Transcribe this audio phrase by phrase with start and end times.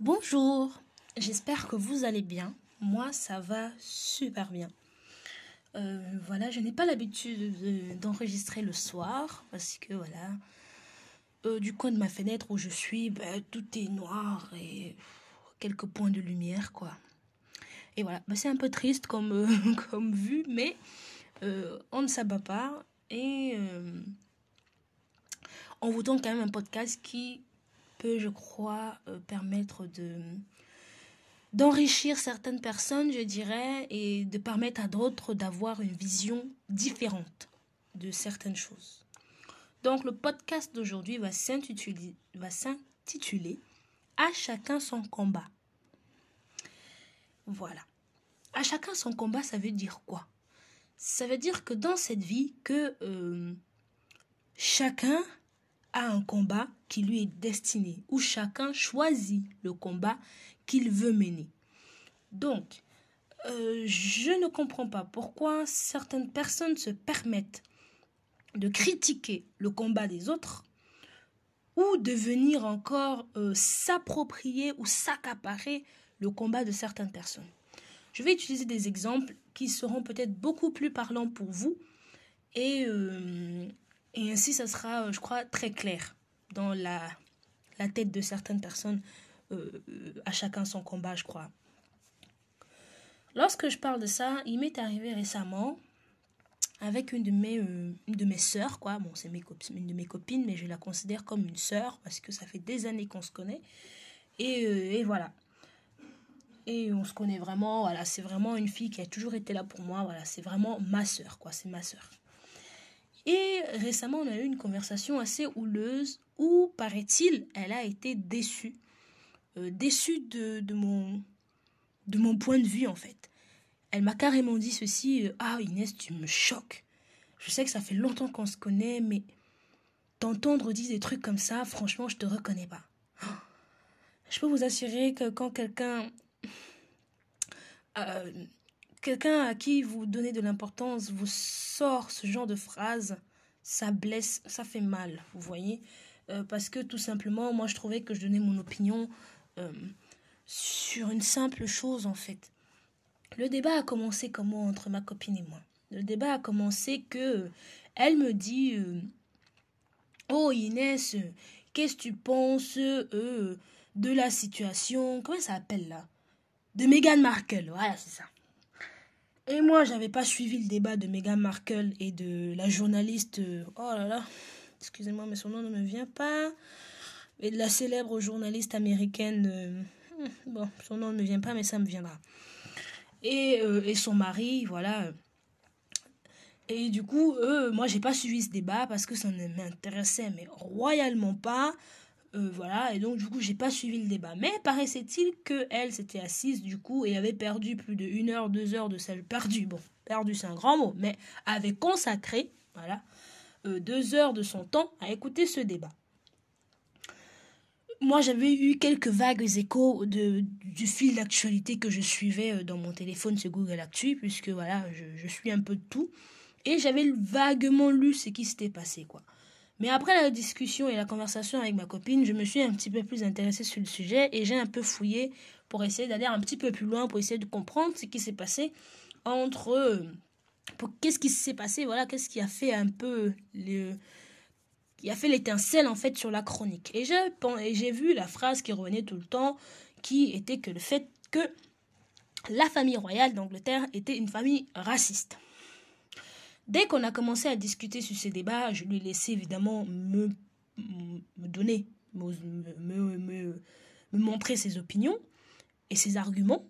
[0.00, 0.80] Bonjour,
[1.16, 2.54] j'espère que vous allez bien.
[2.80, 4.68] Moi, ça va super bien.
[5.74, 10.36] Euh, voilà, je n'ai pas l'habitude d'enregistrer le soir parce que voilà,
[11.46, 14.94] euh, du coin de ma fenêtre où je suis, ben, tout est noir et
[15.58, 16.96] quelques points de lumière, quoi.
[17.96, 20.76] Et voilà, ben, c'est un peu triste comme, euh, comme vue, mais
[21.90, 23.58] on ne s'abat pas et
[25.80, 27.42] on vous donne quand même un podcast qui
[27.98, 30.20] peut, je crois, euh, permettre de
[31.54, 37.48] d'enrichir certaines personnes, je dirais, et de permettre à d'autres d'avoir une vision différente
[37.94, 39.06] de certaines choses.
[39.82, 43.60] Donc le podcast d'aujourd'hui va s'intituler va s'intituler
[44.16, 45.48] À chacun son combat.
[47.46, 47.80] Voilà.
[48.52, 50.26] À chacun son combat, ça veut dire quoi?
[50.96, 53.54] Ça veut dire que dans cette vie, que euh,
[54.56, 55.22] chacun
[56.06, 60.18] un combat qui lui est destiné, où chacun choisit le combat
[60.66, 61.48] qu'il veut mener.
[62.32, 62.82] Donc,
[63.46, 67.62] euh, je ne comprends pas pourquoi certaines personnes se permettent
[68.54, 70.64] de critiquer le combat des autres
[71.76, 75.84] ou de venir encore euh, s'approprier ou s'accaparer
[76.18, 77.46] le combat de certaines personnes.
[78.12, 81.78] Je vais utiliser des exemples qui seront peut-être beaucoup plus parlants pour vous
[82.54, 83.68] et, euh,
[84.14, 86.16] et ainsi ça sera, je crois, très clair
[86.54, 87.00] dans la,
[87.78, 89.00] la tête de certaines personnes,
[89.52, 89.82] euh,
[90.26, 91.50] à chacun son combat, je crois.
[93.34, 95.78] Lorsque je parle de ça, il m'est arrivé récemment
[96.80, 98.98] avec une de mes, euh, une de mes sœurs, quoi.
[98.98, 102.32] Bon, c'est une de mes copines, mais je la considère comme une sœur parce que
[102.32, 103.60] ça fait des années qu'on se connaît.
[104.38, 105.32] Et, euh, et, voilà.
[106.66, 108.04] Et on se connaît vraiment, voilà.
[108.04, 110.24] C'est vraiment une fille qui a toujours été là pour moi, voilà.
[110.24, 111.52] C'est vraiment ma sœur, quoi.
[111.52, 112.10] C'est ma sœur.
[113.28, 118.72] Et récemment, on a eu une conversation assez houleuse où, paraît-il, elle a été déçue.
[119.58, 121.22] Euh, déçue de, de, mon,
[122.06, 123.30] de mon point de vue, en fait.
[123.90, 126.86] Elle m'a carrément dit ceci euh, Ah, Inès, tu me choques.
[127.38, 129.22] Je sais que ça fait longtemps qu'on se connaît, mais
[130.20, 132.88] t'entendre dire des trucs comme ça, franchement, je te reconnais pas.
[134.30, 136.10] Je peux vous assurer que quand quelqu'un.
[137.98, 138.46] Euh,
[139.08, 143.16] quelqu'un à qui vous donnez de l'importance vous sort ce genre de phrase,
[143.62, 145.80] ça blesse, ça fait mal, vous voyez.
[146.28, 149.08] Euh, parce que tout simplement, moi je trouvais que je donnais mon opinion
[149.56, 149.72] euh,
[150.44, 152.50] sur une simple chose en fait.
[153.38, 155.60] Le débat a commencé comment entre ma copine et moi?
[155.90, 157.48] Le débat a commencé que
[157.94, 159.00] elle me dit euh,
[160.30, 161.16] Oh Inès,
[161.72, 163.56] qu'est-ce que tu penses de
[163.96, 165.22] la situation?
[165.22, 166.06] Comment ça s'appelle là?
[166.74, 168.24] De Meghan Markle, voilà, c'est ça.
[169.50, 173.38] Et moi, j'avais pas suivi le débat de Meghan Markle et de la journaliste.
[173.38, 174.22] Euh, oh là là,
[174.78, 176.50] excusez-moi, mais son nom ne me vient pas.
[177.40, 179.50] Et de la célèbre journaliste américaine.
[179.50, 179.82] Euh,
[180.18, 182.18] hmm, bon, son nom ne me vient pas, mais ça me viendra.
[183.22, 185.12] Et, euh, et son mari, voilà.
[186.68, 187.34] Et du coup,
[187.72, 191.74] moi, j'ai pas suivi ce débat parce que ça ne m'intéressait, mais royalement pas.
[192.34, 194.34] Euh, voilà, et donc du coup, j'ai pas suivi le débat.
[194.36, 198.74] Mais paraissait-il que elle s'était assise du coup et avait perdu plus de heure, deux
[198.74, 199.66] heures de celle perdu.
[199.66, 201.16] Bon, perdu c'est un grand mot, mais
[201.46, 203.02] avait consacré, voilà,
[203.66, 205.90] euh, deux heures de son temps à écouter ce débat.
[208.00, 212.76] Moi, j'avais eu quelques vagues échos de, du fil d'actualité que je suivais euh, dans
[212.76, 216.10] mon téléphone sur Google Actu, puisque voilà, je, je suis un peu de tout.
[216.64, 219.22] Et j'avais vaguement lu ce qui s'était passé, quoi.
[219.80, 222.90] Mais après la discussion et la conversation avec ma copine, je me suis un petit
[222.90, 225.32] peu plus intéressée sur le sujet et j'ai un peu fouillé
[225.68, 228.32] pour essayer d'aller un petit peu plus loin, pour essayer de comprendre ce qui s'est
[228.32, 228.72] passé
[229.24, 229.68] entre...
[229.68, 230.02] Euh,
[231.00, 233.92] qu'est-ce qui s'est passé, voilà, qu'est-ce qui a fait un peu le...
[234.96, 236.90] qui a fait l'étincelle en fait sur la chronique.
[236.94, 239.56] Et j'ai vu la phrase qui revenait tout le temps,
[240.02, 241.40] qui était que le fait que
[242.50, 245.38] la famille royale d'Angleterre était une famille raciste.
[246.68, 250.28] Dès qu'on a commencé à discuter sur ces débats, je lui ai laissé évidemment me,
[250.76, 252.30] me donner, me,
[252.78, 253.60] me,
[254.12, 255.18] montrer ses opinions
[255.88, 256.64] et ses arguments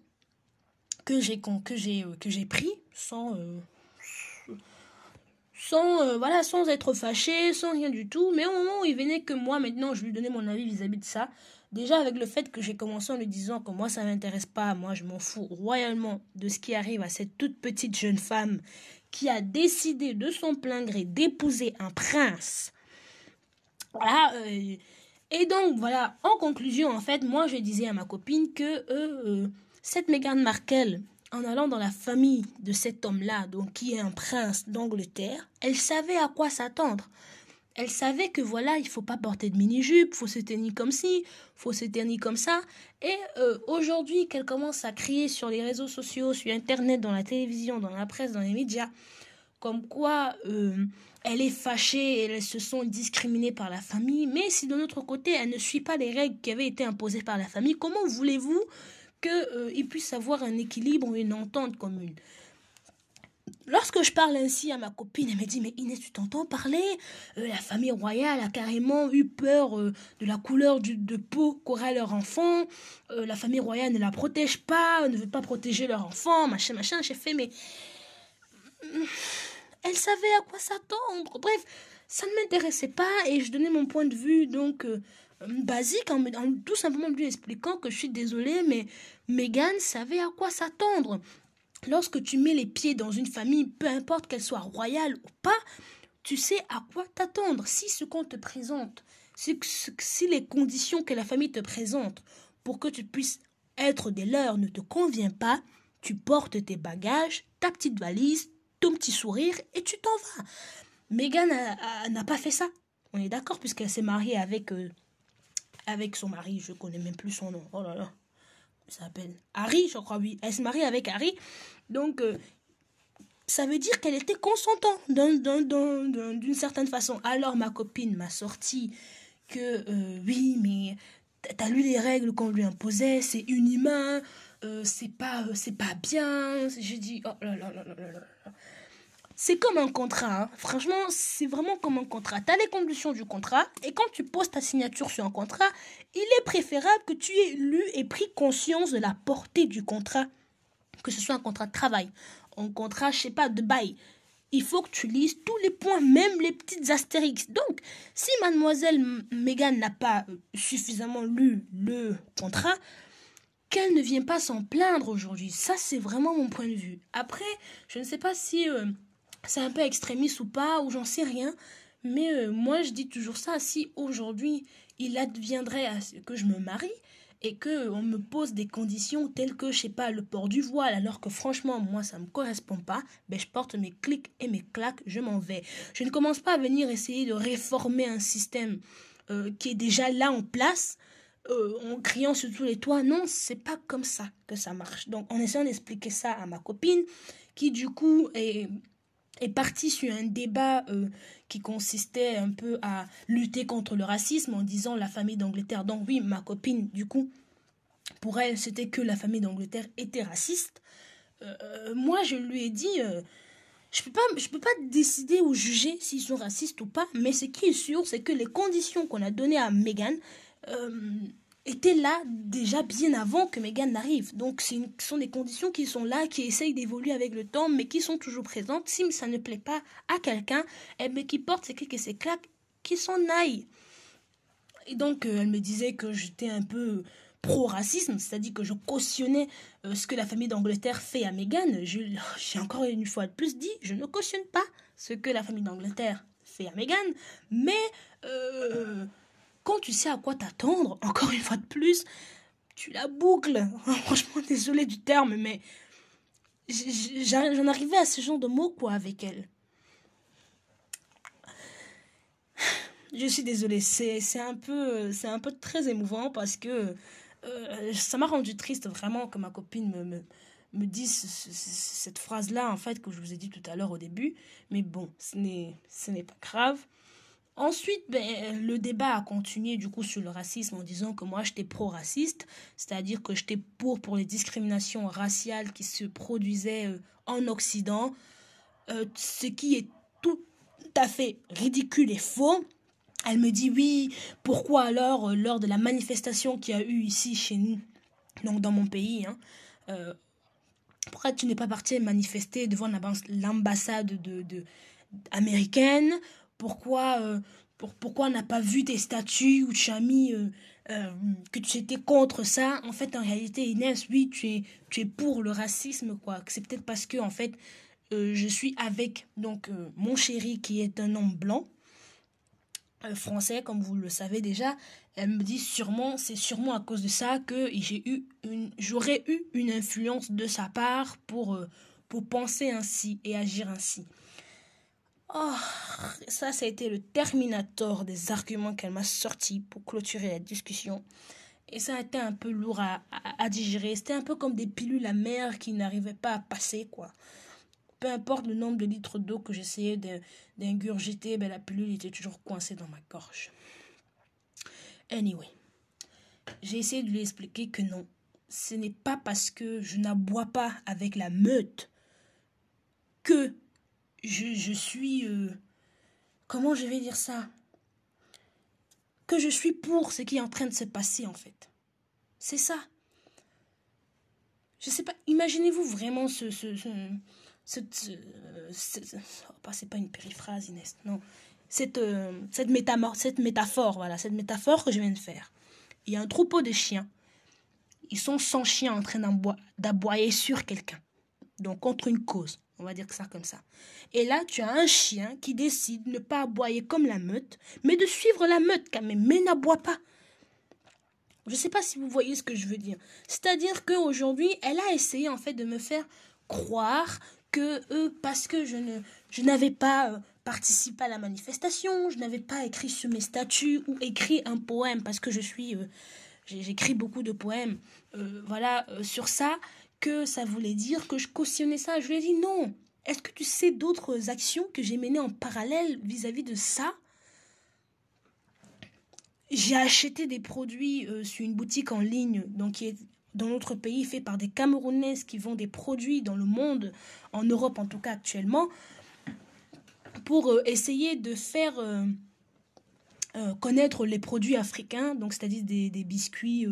[1.04, 3.58] que j'ai que j'ai que j'ai pris sans euh,
[5.54, 8.32] sans euh, voilà sans être fâché sans rien du tout.
[8.36, 10.96] Mais au moment où il venait que moi maintenant je lui donnais mon avis vis-à-vis
[10.96, 11.28] -vis de ça
[11.72, 14.74] déjà avec le fait que j'ai commencé en lui disant que moi ça m'intéresse pas
[14.74, 18.60] moi je m'en fous royalement de ce qui arrive à cette toute petite jeune femme
[19.10, 22.72] qui a décidé de son plein gré d'épouser un prince.
[23.92, 24.32] Voilà.
[24.34, 24.76] Euh,
[25.30, 29.48] et donc, voilà, en conclusion, en fait, moi, je disais à ma copine que euh,
[29.82, 31.00] cette Meghan Markle,
[31.32, 35.76] en allant dans la famille de cet homme-là, donc qui est un prince d'Angleterre, elle
[35.76, 37.08] savait à quoi s'attendre.
[37.78, 41.22] Elle savait que voilà, il faut pas porter de mini-jupe, faut se tenir comme ci,
[41.54, 42.60] faut se tenir comme ça.
[43.02, 47.22] Et euh, aujourd'hui, qu'elle commence à crier sur les réseaux sociaux, sur Internet, dans la
[47.22, 48.88] télévision, dans la presse, dans les médias,
[49.60, 50.74] comme quoi euh,
[51.22, 55.30] elle est fâchée, elles se sont discriminées par la famille, mais si de notre côté,
[55.30, 58.60] elle ne suit pas les règles qui avaient été imposées par la famille, comment voulez-vous
[59.22, 62.16] qu'il euh, puisse avoir un équilibre, une entente commune?
[63.66, 66.82] Lorsque je parle ainsi à ma copine, elle me dit Mais Inès, tu t'entends parler?
[67.36, 71.92] Euh, La famille royale a carrément eu peur euh, de la couleur de peau qu'aura
[71.92, 72.66] leur enfant.
[73.10, 76.74] Euh, la famille royale ne la protège pas, ne veut pas protéger leur enfant, machin,
[76.74, 77.00] machin.
[77.02, 77.50] J'ai fait Mais.
[79.82, 81.38] Elle savait à quoi s'attendre.
[81.40, 81.64] Bref,
[82.06, 84.86] ça ne m'intéressait pas et je donnais mon point de vue donc
[85.46, 88.86] basique en, en, tout simplement lui expliquant que je suis désolée, mais
[89.28, 91.20] Megan savait à quoi s'attendre.
[91.86, 95.58] Lorsque tu mets les pieds dans une famille, peu importe qu'elle soit royale ou pas,
[96.22, 97.66] tu sais à quoi t'attendre.
[97.66, 99.04] Si ce qu'on te présente,
[99.34, 102.22] si, les conditions que la famille te présente
[102.64, 103.38] pour que tu puisses
[103.76, 105.62] être des leurs ne te convient pas,
[106.00, 108.50] tu portes tes bagages, ta petite valise,
[108.80, 110.44] ton petit sourire et tu t'en vas.
[111.10, 111.48] Megan
[112.10, 112.68] n'a pas fait ça.
[113.12, 114.90] On est d'accord puisqu'elle s'est mariée avec, euh,
[115.86, 117.64] avec son mari, je connais même plus son nom.
[117.72, 118.12] Oh là là
[118.92, 120.38] s'appelle Harry, je crois, oui.
[120.42, 121.34] Elle se marie avec Harry.
[121.90, 122.36] Donc, euh,
[123.46, 127.20] ça veut dire qu'elle était consentante d'une certaine façon.
[127.24, 128.92] Alors, ma copine m'a sorti
[129.48, 130.96] que, euh, oui, mais
[131.56, 134.20] t'as lu les règles qu'on lui imposait, c'est inhumain,
[134.64, 136.68] euh, c'est pas, c'est pas bien.
[136.68, 138.52] J'ai dit, oh là là là là là là.
[139.40, 140.42] C'est comme un contrat.
[140.42, 140.50] Hein.
[140.56, 142.40] Franchement, c'est vraiment comme un contrat.
[142.40, 145.68] Tu as les conditions du contrat et quand tu poses ta signature sur un contrat,
[146.12, 150.26] il est préférable que tu aies lu et pris conscience de la portée du contrat.
[151.04, 152.10] Que ce soit un contrat de travail,
[152.56, 153.94] un contrat, je sais pas, de bail.
[154.50, 157.48] Il faut que tu lises tous les points, même les petites astérix.
[157.48, 157.78] Donc,
[158.16, 159.00] si mademoiselle
[159.30, 162.74] Megan n'a pas euh, suffisamment lu le contrat,
[163.70, 165.50] qu'elle ne vient pas s'en plaindre aujourd'hui.
[165.50, 166.98] Ça, c'est vraiment mon point de vue.
[167.12, 167.44] Après,
[167.86, 168.68] je ne sais pas si...
[168.68, 168.86] Euh,
[169.46, 171.54] c'est un peu extrémiste ou pas, ou j'en sais rien.
[172.04, 173.58] Mais euh, moi, je dis toujours ça.
[173.58, 174.66] Si aujourd'hui,
[174.98, 176.90] il adviendrait à ce que je me marie
[177.42, 180.60] et que on me pose des conditions telles que, je sais pas, le port du
[180.60, 184.48] voile, alors que franchement, moi, ça me correspond pas, ben, je porte mes clics et
[184.48, 185.62] mes claques, je m'en vais.
[185.94, 188.80] Je ne commence pas à venir essayer de réformer un système
[189.30, 190.98] euh, qui est déjà là en place.
[191.50, 193.02] Euh, en criant sur tous les toits.
[193.02, 195.08] Non, c'est pas comme ça que ça marche.
[195.08, 197.02] Donc, en essayant d'expliquer ça à ma copine,
[197.54, 198.68] qui du coup est
[199.40, 201.08] est parti sur un débat euh,
[201.48, 205.84] qui consistait un peu à lutter contre le racisme en disant la famille d'Angleterre.
[205.84, 207.30] Donc oui, ma copine, du coup,
[208.20, 210.82] pour elle, c'était que la famille d'Angleterre était raciste.
[211.42, 213.20] Euh, moi, je lui ai dit, euh,
[213.90, 214.10] je peux
[214.50, 218.06] peux pas décider ou juger s'ils sont racistes ou pas, mais ce qui est sûr,
[218.06, 220.14] c'est que les conditions qu'on a données à Meghan
[221.68, 224.36] était là déjà bien avant que Meghan n'arrive.
[224.36, 227.86] Donc ce sont des conditions qui sont là, qui essayent d'évoluer avec le temps, mais
[227.86, 228.88] qui sont toujours présentes.
[228.88, 230.64] Si ça ne plaît pas à quelqu'un,
[230.98, 232.48] eh qui porte ses clics et ses claques,
[232.82, 233.66] qui s'en aille.
[234.86, 237.02] Et donc euh, elle me disait que j'étais un peu
[237.42, 239.48] pro-racisme, c'est-à-dire que je cautionnais
[239.84, 241.84] euh, ce que la famille d'Angleterre fait à Meghan.
[241.84, 244.64] J'ai encore une fois de plus dit, je ne cautionne pas
[244.96, 246.96] ce que la famille d'Angleterre fait à Meghan,
[247.50, 247.72] mais...
[248.24, 249.04] Euh,
[249.68, 252.04] quand tu sais à quoi t'attendre, encore une fois de plus,
[252.74, 253.66] tu la boucles.
[254.04, 255.60] Franchement, désolé du terme, mais
[256.70, 259.46] j'en arrivais à ce genre de mots, quoi, avec elle.
[263.12, 266.94] Je suis désolée, c'est un peu un peu très émouvant parce que
[267.44, 270.22] euh, ça m'a rendu triste vraiment que ma copine me, me,
[270.72, 273.98] me dise cette phrase-là, en fait, que je vous ai dit tout à l'heure au
[273.98, 274.34] début.
[274.70, 276.78] Mais bon, ce n'est pas grave.
[277.58, 281.42] Ensuite, ben, le débat a continué du coup sur le racisme en disant que moi
[281.42, 282.46] j'étais pro-raciste,
[282.76, 288.14] c'est-à-dire que j'étais pour pour les discriminations raciales qui se produisaient euh, en Occident,
[288.90, 289.88] euh, ce qui est
[290.22, 290.38] tout
[290.96, 292.64] à fait ridicule et faux.
[293.26, 297.00] Elle me dit oui, pourquoi alors euh, lors de la manifestation qu'il y a eu
[297.00, 297.80] ici chez nous,
[298.44, 299.36] donc dans mon pays, hein,
[301.10, 302.88] pourquoi tu n'es pas parti manifester devant
[303.28, 304.64] l'ambassade de, de,
[305.32, 306.12] américaine?
[306.58, 307.40] Pourquoi, euh,
[307.78, 310.48] pour, pourquoi on n'a pas vu tes statuts ou mis euh,
[310.90, 311.12] euh,
[311.52, 312.80] que tu étais contre ça?
[312.84, 316.42] En fait, en réalité, Inès, oui, tu es, tu es pour le racisme, quoi.
[316.48, 317.52] C'est peut-être parce que, en fait,
[318.10, 321.64] je suis avec donc mon chéri qui est un homme blanc.
[323.14, 324.76] français comme vous le savez déjà
[325.14, 329.24] elle me dit sûrement c'est sûrement à cause de ça que j'ai eu une j'aurais
[329.26, 331.60] eu une influence de sa part pour
[332.08, 334.06] pour penser ainsi et agir ainsi
[335.34, 335.54] Oh,
[336.26, 341.04] ça, ça a été le terminator des arguments qu'elle m'a sortis pour clôturer la discussion.
[341.70, 343.94] Et ça a été un peu lourd à, digérer.
[343.94, 347.12] C'était un peu comme des pilules amères qui n'arrivaient pas à passer, quoi.
[348.00, 349.98] Peu importe le nombre de litres d'eau que j'essayais
[350.56, 353.50] d'ingurgiter, ben la pilule était toujours coincée dans ma gorge.
[355.10, 355.48] Anyway,
[356.62, 358.06] j'ai essayé de lui expliquer que non,
[358.48, 361.90] ce n'est pas parce que je n'aboie pas avec la meute
[363.24, 363.54] que
[364.24, 365.26] je, suis...
[365.26, 365.50] Euh,
[366.46, 367.48] comment je vais dire ça?
[369.26, 371.70] Que je suis pour ce qui est en train de se passer en fait.
[372.38, 372.78] C'est ça.
[374.80, 376.50] Je sais pas, imaginez-vous vraiment ce...
[376.50, 378.10] ce, ce,
[379.50, 381.20] oh, c'est pas une périphrase Inès, non.
[381.68, 382.70] Cette, euh, cette,
[383.14, 385.52] cette métaphore, voilà, cette métaphore que je viens de faire.
[386.06, 387.06] Il y a un troupeau de chiens.
[388.10, 389.20] Ils sont sans chiens en train
[389.76, 390.98] d'aboyer sur quelqu'un.
[391.58, 392.58] Donc contre une cause.
[392.78, 393.60] On va dire que ça comme ça.
[394.12, 397.58] Et là, tu as un chien qui décide de ne pas aboyer comme la meute,
[397.82, 399.98] mais de suivre la meute quand même, mais n'aboie pas.
[401.46, 402.96] Je ne sais pas si vous voyez ce que je veux dire.
[403.26, 406.06] C'est-à-dire qu'aujourd'hui, elle a essayé en fait de me faire
[406.46, 407.18] croire
[407.50, 412.18] que euh, parce que je ne je n'avais pas euh, participé à la manifestation, je
[412.18, 415.86] n'avais pas écrit sur mes statuts ou écrit un poème parce que je suis euh,
[416.44, 417.78] j'écris beaucoup de poèmes
[418.46, 419.58] voilà sur ça
[420.00, 422.00] que ça voulait dire que je cautionnais ça.
[422.00, 422.72] Je lui ai dit non.
[423.06, 426.94] Est-ce que tu sais d'autres actions que j'ai menées en parallèle vis-à-vis de ça?
[429.50, 432.96] J'ai acheté des produits euh, sur une boutique en ligne, donc qui est
[433.34, 436.92] dans notre pays fait par des Camerounaises qui vendent des produits dans le monde,
[437.32, 438.68] en Europe en tout cas actuellement,
[440.26, 442.04] pour euh, essayer de faire euh,
[443.60, 446.66] connaître les produits africains, donc c'est-à-dire des, des biscuits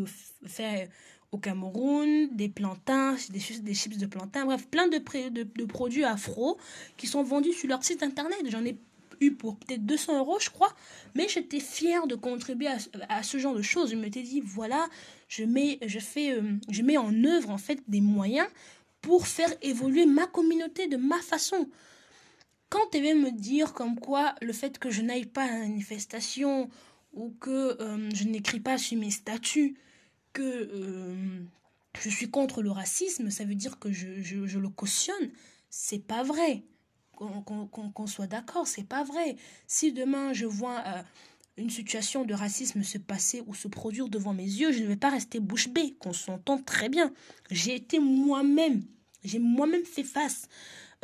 [0.44, 0.90] faits
[1.36, 3.40] au Cameroun, des plantains, des,
[3.74, 6.56] chips de plantains, bref, plein de, produits afro
[6.96, 8.38] qui sont vendus sur leur site internet.
[8.48, 8.78] J'en ai
[9.20, 10.74] eu pour peut-être 200 euros, je crois,
[11.14, 12.68] mais j'étais fière de contribuer
[13.08, 13.90] à, ce genre de choses.
[13.90, 14.88] Je me suis dit, voilà,
[15.28, 18.48] je mets, je, fais, euh, je mets en œuvre en fait des moyens
[19.02, 21.68] pour faire évoluer ma communauté de ma façon.
[22.70, 26.68] Quand tu me dire comme quoi le fait que je n'aille pas à la manifestation
[27.12, 29.76] ou que euh, je n'écris pas sur mes statuts,
[30.36, 31.14] que euh,
[31.98, 35.30] je suis contre le racisme, ça veut dire que je, le cautionne.
[35.70, 36.62] C'est pas vrai.
[37.14, 39.36] Qu'on soit d'accord, c'est pas vrai.
[39.66, 41.02] Si demain je vois euh,
[41.56, 44.96] une situation de racisme se passer ou se produire devant mes yeux, je ne vais
[44.96, 47.14] pas rester bouche bée, qu'on s'entend très bien.
[47.50, 48.82] J'ai été moi-même,
[49.24, 50.48] j'ai moi-même fait face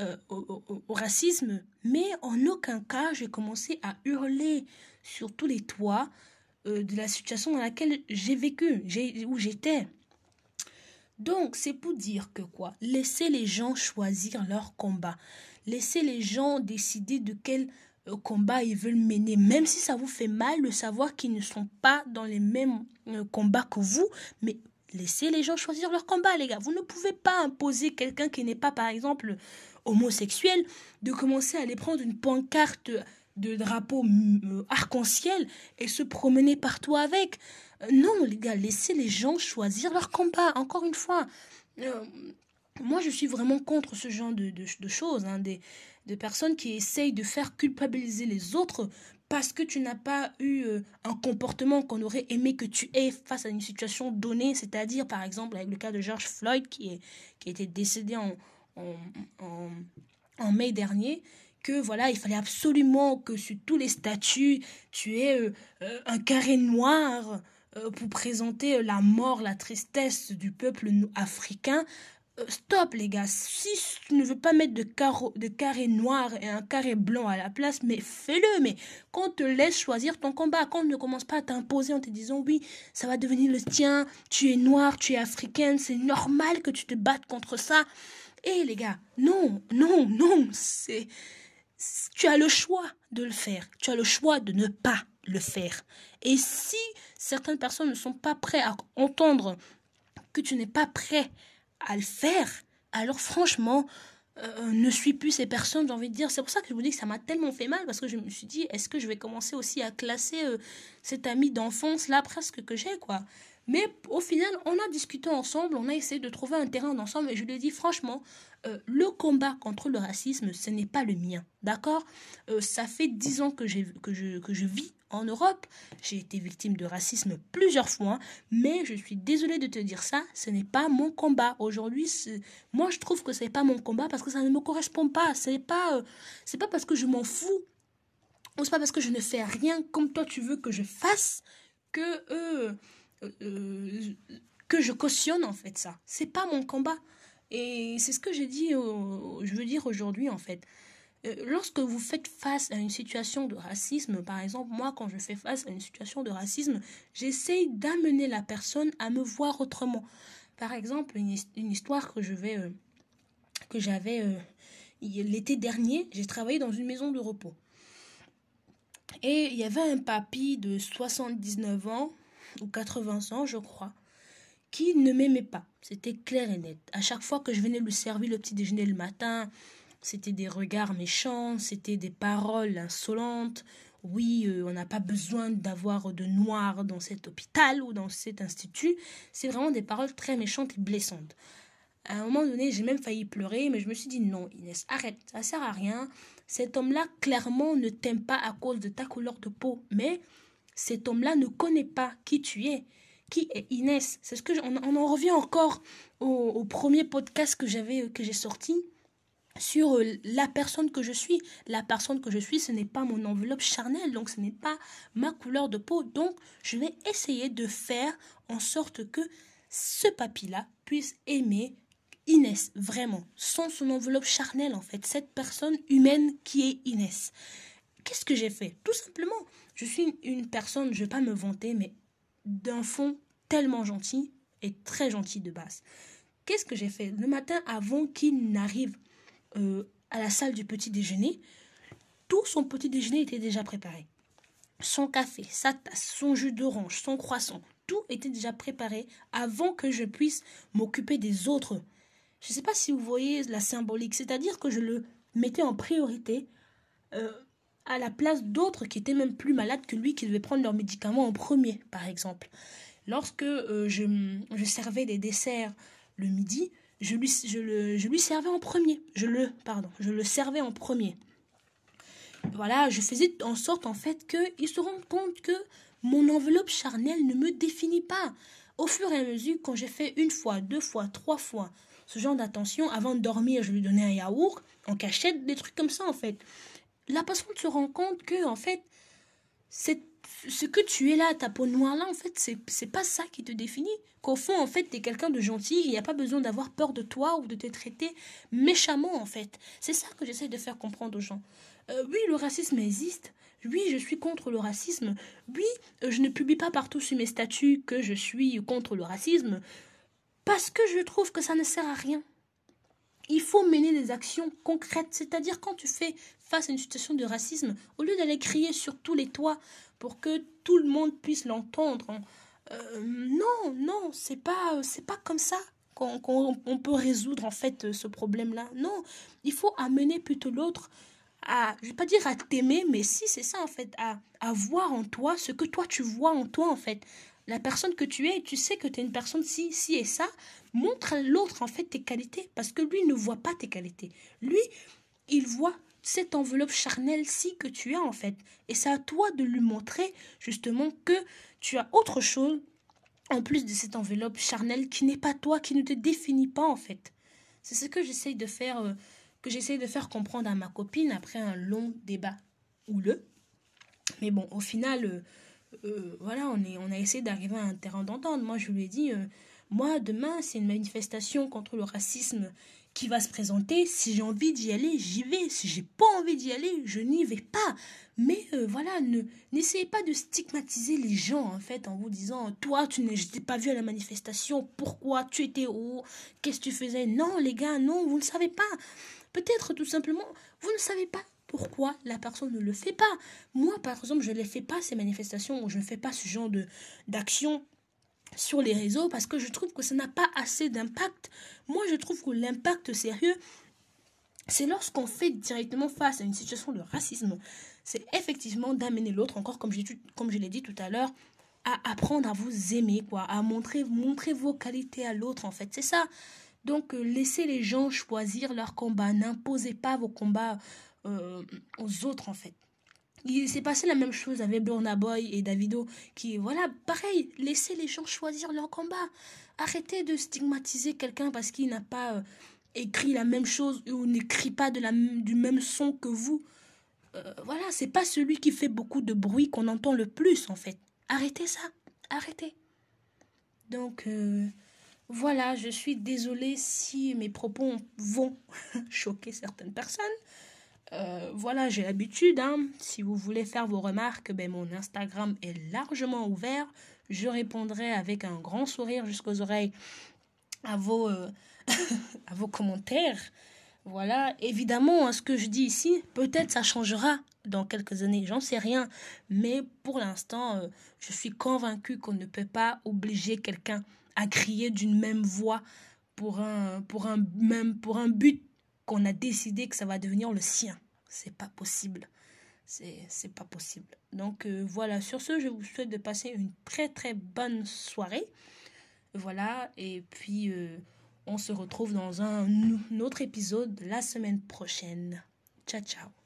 [0.01, 4.67] euh, au, au, racisme, mais en aucun cas j'ai commencé à hurler
[5.03, 6.11] sur tous les toits
[6.67, 8.85] euh, de la situation dans laquelle j'ai vécu,
[9.27, 9.89] où j'étais.
[11.19, 12.75] Donc, c'est pour dire que quoi?
[12.81, 15.17] Laissez les gens choisir leur combat.
[15.67, 17.69] Laissez les gens décider de quel
[18.09, 21.41] euh, combat ils veulent mener, même si ça vous fait mal de savoir qu'ils ne
[21.41, 24.09] sont pas dans les mêmes euh, combats que vous,
[24.41, 24.57] mais
[24.93, 26.59] laissez les gens choisir leur combat, les gars.
[26.61, 29.37] Vous ne pouvez pas imposer quelqu'un qui n'est pas, par exemple,
[29.85, 30.65] homosexuel,
[31.03, 32.91] de commencer à aller prendre une pancarte
[33.37, 35.49] de drapeaux euh, arc-en-ciel
[35.79, 37.39] et se promener partout avec.
[37.83, 40.53] Euh, non, les gars, laissez les gens choisir leur combat.
[40.55, 41.27] Encore une fois,
[41.79, 42.05] euh,
[42.81, 45.61] moi, je suis vraiment contre ce genre de, de, choses, hein, des,
[46.07, 48.89] de personnes qui essayent de faire culpabiliser les autres
[49.29, 50.67] parce que tu n'as pas eu
[51.05, 55.23] un comportement qu'on aurait aimé que tu aies face à une situation donnée, c'est-à-dire par
[55.23, 57.01] exemple avec le cas de George Floyd qui, est,
[57.39, 58.37] qui été décédé en,
[58.77, 59.71] en,
[60.39, 61.23] en mai dernier
[61.63, 65.53] que voilà, il fallait absolument que sur tous les statuts, tu aies euh,
[65.83, 67.41] euh, un carré noir
[67.77, 71.85] euh, pour présenter la mort, la tristesse du peuple africain.
[72.49, 73.69] stop les gars, si
[74.07, 77.37] tu ne veux pas mettre de, carreau, de carré noir et un carré blanc à
[77.37, 78.77] la place, mais fais-le, mais
[79.13, 82.43] qu'on te laisse choisir ton combat, qu'on ne commence pas à t'imposer en te disant
[82.45, 82.61] oui,
[82.93, 86.87] ça va devenir le tien, tu es noir, tu es africaine, c'est normal que tu
[86.87, 87.85] te battes contre ça.
[88.45, 91.07] Eh les gars, non, non, non, c'est
[92.15, 93.69] tu as le choix de le faire.
[93.79, 95.85] Tu as le choix de ne pas le faire.
[96.23, 96.77] Et si
[97.19, 99.57] certaines personnes ne sont pas prêtes à entendre
[100.33, 101.31] que tu n'es pas prêt
[101.81, 102.49] à le faire,
[102.93, 103.87] alors franchement,
[104.39, 106.31] euh, ne suis plus ces personnes, j'ai envie de dire.
[106.31, 108.09] C'est pour ça que je vous dis que ça m'a tellement fait mal, parce que
[108.09, 110.59] je me suis dit, est-ce que je vais commencer aussi à classer euh,
[111.03, 113.21] cet ami d'enfance là presque que j'ai, quoi?
[113.67, 117.31] Mais au final, on a discuté ensemble, on a essayé de trouver un terrain d'ensemble
[117.31, 118.23] et je lui ai dit franchement,
[118.67, 121.45] euh, le combat contre le racisme, ce n'est pas le mien.
[121.63, 122.05] D'accord?
[122.51, 123.65] Euh, Ça fait dix ans que,
[124.01, 125.67] que, je, que je vis en Europe.
[126.03, 128.19] J'ai été victime de racisme plusieurs fois,
[128.51, 131.55] mais je suis désolée de te dire ça, ce n'est pas mon combat.
[131.59, 132.11] Aujourd'hui,
[132.73, 135.09] moi je trouve que ce n'est pas mon combat parce que ça ne me correspond
[135.09, 135.35] pas.
[135.35, 136.03] Ce n'est pas, euh,
[136.59, 137.65] pas parce que je m'en fous
[138.59, 140.83] ou c'est pas parce que je ne fais rien comme toi tu veux que je
[140.83, 141.43] fasse
[141.91, 142.03] que
[144.69, 145.99] que je cautionne en fait ça.
[146.07, 146.97] C'est pas mon combat.
[147.51, 150.67] Et c'est ce que j'ai dit, je veux dire aujourd'hui en fait.
[151.25, 155.19] Euh, lorsque vous faites face à une situation de racisme, par exemple, moi quand je
[155.19, 156.81] fais face à une situation de racisme,
[157.15, 160.05] j'essaye d'amener la personne à me voir autrement.
[160.57, 162.71] Par exemple, une, histoire que je vais, euh,
[163.69, 164.35] que j'avais euh,
[165.01, 167.55] l'été dernier, j'ai travaillé dans une maison de repos.
[169.23, 172.11] Et il y avait un papy de 79 ans,
[172.61, 173.93] ou 80 ans, je crois,
[174.71, 175.65] qui ne m'aimait pas.
[175.81, 176.79] C'était clair et net.
[176.93, 179.51] À chaque fois que je venais lui servir le petit déjeuner le matin,
[180.01, 183.65] c'était des regards méchants, c'était des paroles insolentes.
[184.03, 188.41] Oui, euh, on n'a pas besoin d'avoir de noir dans cet hôpital ou dans cet
[188.41, 188.97] institut.
[189.33, 191.37] C'est vraiment des paroles très méchantes et blessantes.
[192.05, 194.87] À un moment donné, j'ai même failli pleurer, mais je me suis dit non, Inès,
[194.89, 196.09] arrête, ça sert à rien.
[196.49, 200.21] Cet homme-là, clairement, ne t'aime pas à cause de ta couleur de peau, mais
[200.85, 202.85] cet homme-là ne connaît pas qui tu es
[203.31, 205.83] qui est Inès C'est ce que on, en revient encore
[206.21, 208.75] au, premier podcast que j'avais que j'ai sorti
[209.59, 211.41] sur euh, la personne que je suis.
[211.67, 214.77] La personne que je suis, ce n'est pas mon enveloppe charnelle, donc ce n'est pas
[215.15, 216.03] ma couleur de peau.
[216.03, 218.13] Donc, je vais essayer de faire
[218.49, 219.21] en sorte que
[219.71, 221.77] ce papy-là puisse aimer
[222.27, 227.33] Inès, vraiment, sans son enveloppe charnelle, en fait, cette personne humaine qui est Inès.
[228.05, 228.77] Qu'est-ce que j'ai fait?
[228.85, 231.93] Tout simplement, je suis une personne, je ne vais pas me vanter, mais
[232.45, 233.17] d'un fond
[233.49, 234.33] tellement gentil
[234.63, 235.83] et très gentil de base.
[236.45, 237.11] Qu'est-ce que j'ai fait?
[237.11, 238.97] Le matin, avant qu'il n'arrive
[239.57, 241.41] euh, à la salle du petit déjeuner,
[242.29, 244.07] tout son petit déjeuner était déjà préparé.
[244.81, 249.91] Son café, sa tasse, son jus d'orange, son croissant, tout était déjà préparé avant que
[249.91, 250.43] je puisse
[250.75, 251.81] m'occuper des autres.
[252.41, 255.05] Je ne sais pas si vous voyez la symbolique, c'est-à-dire que je le
[255.35, 256.49] mettais en priorité
[257.15, 257.31] euh,
[257.87, 260.75] à la place d'autres qui étaient même plus malades que lui, qui devaient prendre leurs
[260.75, 262.49] médicaments en premier, par exemple.
[263.07, 265.73] Lorsque euh, je, servais des desserts
[266.17, 266.71] le midi,
[267.01, 269.03] je lui servais en premier.
[269.15, 271.17] Je le, pardon, je le servais en premier.
[272.55, 275.53] Voilà, je faisais en sorte en fait qu'il se rende compte que
[276.03, 278.35] mon enveloppe charnelle ne me définit pas.
[278.79, 281.71] Au fur et à mesure, quand j'ai fait une fois, deux fois, trois fois
[282.07, 285.75] ce genre d'attention, avant de dormir, je lui donnais un yaourt en cachette, des trucs
[285.75, 286.37] comme ça en fait
[287.13, 288.83] la personne se rend compte que, en fait,
[289.71, 293.45] ce que tu es là, ta peau noire là, en fait, c'est, pas ça qui
[293.45, 293.91] te définit.
[294.21, 296.71] Qu'au fond, en fait, tu es quelqu'un de gentil, il n'y a pas besoin d'avoir
[296.71, 298.15] peur de toi ou de te traiter
[298.53, 299.59] méchamment, en fait.
[299.81, 301.43] C'est ça que j'essaie de faire comprendre aux gens.
[301.91, 303.33] Euh, oui, le racisme existe.
[303.65, 305.15] Oui, je suis contre le racisme.
[305.55, 305.65] Oui,
[306.03, 309.61] euh, je ne publie pas partout sur mes statuts que je suis contre le racisme
[310.45, 312.23] parce que je trouve que ça ne sert à rien.
[313.33, 317.25] Il faut mener des actions concrètes, c'est-à-dire quand tu fais face à une situation de
[317.25, 319.59] racisme, au lieu d'aller crier sur tous les toits
[319.99, 322.21] pour que tout le monde puisse l'entendre, hein,
[322.73, 325.57] euh, non, non, c'est pas, c'est pas comme ça
[325.95, 328.69] qu'on peut résoudre en fait ce problème-là.
[328.75, 329.03] Non,
[329.45, 330.91] il faut amener plutôt l'autre
[331.47, 334.53] à, je vais pas dire à t'aimer, mais si c'est ça en fait, à, à
[334.53, 337.01] voir en toi ce que toi tu vois en toi en fait
[337.53, 340.07] la personne que tu es, tu sais que tu es une personne si, si et
[340.07, 340.27] ça,
[340.73, 344.11] montre à l'autre en fait tes qualités, parce que lui ne voit pas tes qualités.
[344.41, 344.59] Lui,
[345.29, 348.35] il voit cette enveloppe charnelle-ci que tu as en fait.
[348.69, 351.13] Et c'est à toi de lui montrer justement que
[351.61, 352.63] tu as autre chose
[353.29, 356.67] en plus de cette enveloppe charnelle qui n'est pas toi, qui ne te définit pas
[356.67, 357.13] en fait.
[357.63, 358.95] C'est ce que j'essaye de faire, euh,
[359.43, 362.39] que j'essaye de faire comprendre à ma copine après un long débat
[362.89, 363.27] houleux.
[364.23, 365.21] Mais bon, au final, euh,
[366.21, 368.43] voilà, on, est, on a essayé d'arriver à un terrain d'entente.
[368.43, 369.25] Moi, je lui ai dit, euh,
[369.71, 372.53] moi, demain, c'est une manifestation contre le racisme
[372.95, 373.87] qui va se présenter.
[373.87, 375.49] Si j'ai envie d'y aller, j'y vais.
[375.49, 377.75] Si j'ai pas envie d'y aller, je n'y vais pas.
[378.19, 382.53] Mais euh, voilà, ne n'essayez pas de stigmatiser les gens en fait en vous disant
[382.61, 383.17] toi tu n'es
[383.47, 386.03] pas vu à la manifestation, pourquoi tu étais où,
[386.43, 387.07] qu'est-ce que tu faisais?
[387.07, 388.63] Non les gars, non, vous ne savez pas.
[389.33, 390.27] Peut-être tout simplement,
[390.61, 393.05] vous ne savez pas pourquoi la personne ne le fait pas.
[393.53, 396.27] Moi, par exemple, je ne les fais pas, ces manifestations, je ne fais pas ce
[396.27, 396.65] genre de
[397.09, 397.63] d'action
[398.37, 401.31] sur les réseaux parce que je trouve que ça n'a pas assez d'impact.
[401.69, 403.35] Moi, je trouve que l'impact sérieux,
[404.49, 407.39] c'est lorsqu'on fait directement face à une situation de racisme.
[407.85, 409.73] C'est effectivement d'amener l'autre, encore comme,
[410.15, 411.13] comme je l'ai dit tout à l'heure,
[411.67, 415.69] à apprendre à vous aimer, quoi, à montrer, montrer vos qualités à l'autre, en fait.
[415.71, 416.03] C'est ça.
[416.65, 419.13] Donc, euh, laissez les gens choisir leur combat.
[419.13, 420.59] N'imposez pas vos combats
[421.07, 421.43] euh,
[421.79, 422.55] aux autres, en fait.
[423.25, 427.77] Il s'est passé la même chose avec Burna Boy et Davido, qui, voilà, pareil, laissez
[427.77, 429.09] les gens choisir leur combat.
[429.59, 432.23] Arrêtez de stigmatiser quelqu'un parce qu'il n'a pas euh,
[432.75, 436.43] écrit la même chose ou n'écrit pas de la, du même son que vous.
[437.45, 440.79] voilà, c'est pas celui qui fait beaucoup de bruit qu'on entend le plus, en fait.
[441.09, 441.61] Arrêtez ça.
[442.11, 442.55] Arrêtez.
[443.73, 444.47] Donc, euh,
[445.09, 448.37] voilà, je suis désolée si mes propos vont
[448.91, 450.05] choquer certaines personnes.
[450.93, 452.39] Euh, voilà, j'ai l'habitude.
[452.39, 452.67] Hein.
[452.79, 456.67] Si vous voulez faire vos remarques, ben, mon Instagram est largement ouvert.
[457.09, 459.73] Je répondrai avec un grand sourire jusqu'aux oreilles
[460.65, 461.31] à vos, euh,
[462.27, 463.21] à vos commentaires.
[463.85, 468.41] Voilà, évidemment, hein, ce que je dis ici, peut-être ça changera dans quelques années, j'en
[468.41, 468.89] sais rien.
[469.29, 470.69] Mais pour l'instant, euh,
[471.01, 473.83] je suis convaincue qu'on ne peut pas obliger quelqu'un
[474.15, 475.63] à crier d'une même voix
[476.15, 478.43] pour un, pour un, même, pour un but
[478.87, 480.79] qu'on a décidé que ça va devenir le sien.
[481.13, 482.09] C'est pas possible.
[482.65, 483.99] C'est pas possible.
[484.15, 488.25] Donc euh, voilà, sur ce, je vous souhaite de passer une très très bonne soirée.
[489.13, 490.79] Voilà, et puis euh,
[491.27, 492.49] on se retrouve dans un
[492.99, 495.23] autre épisode la semaine prochaine.
[495.67, 496.22] Ciao, ciao.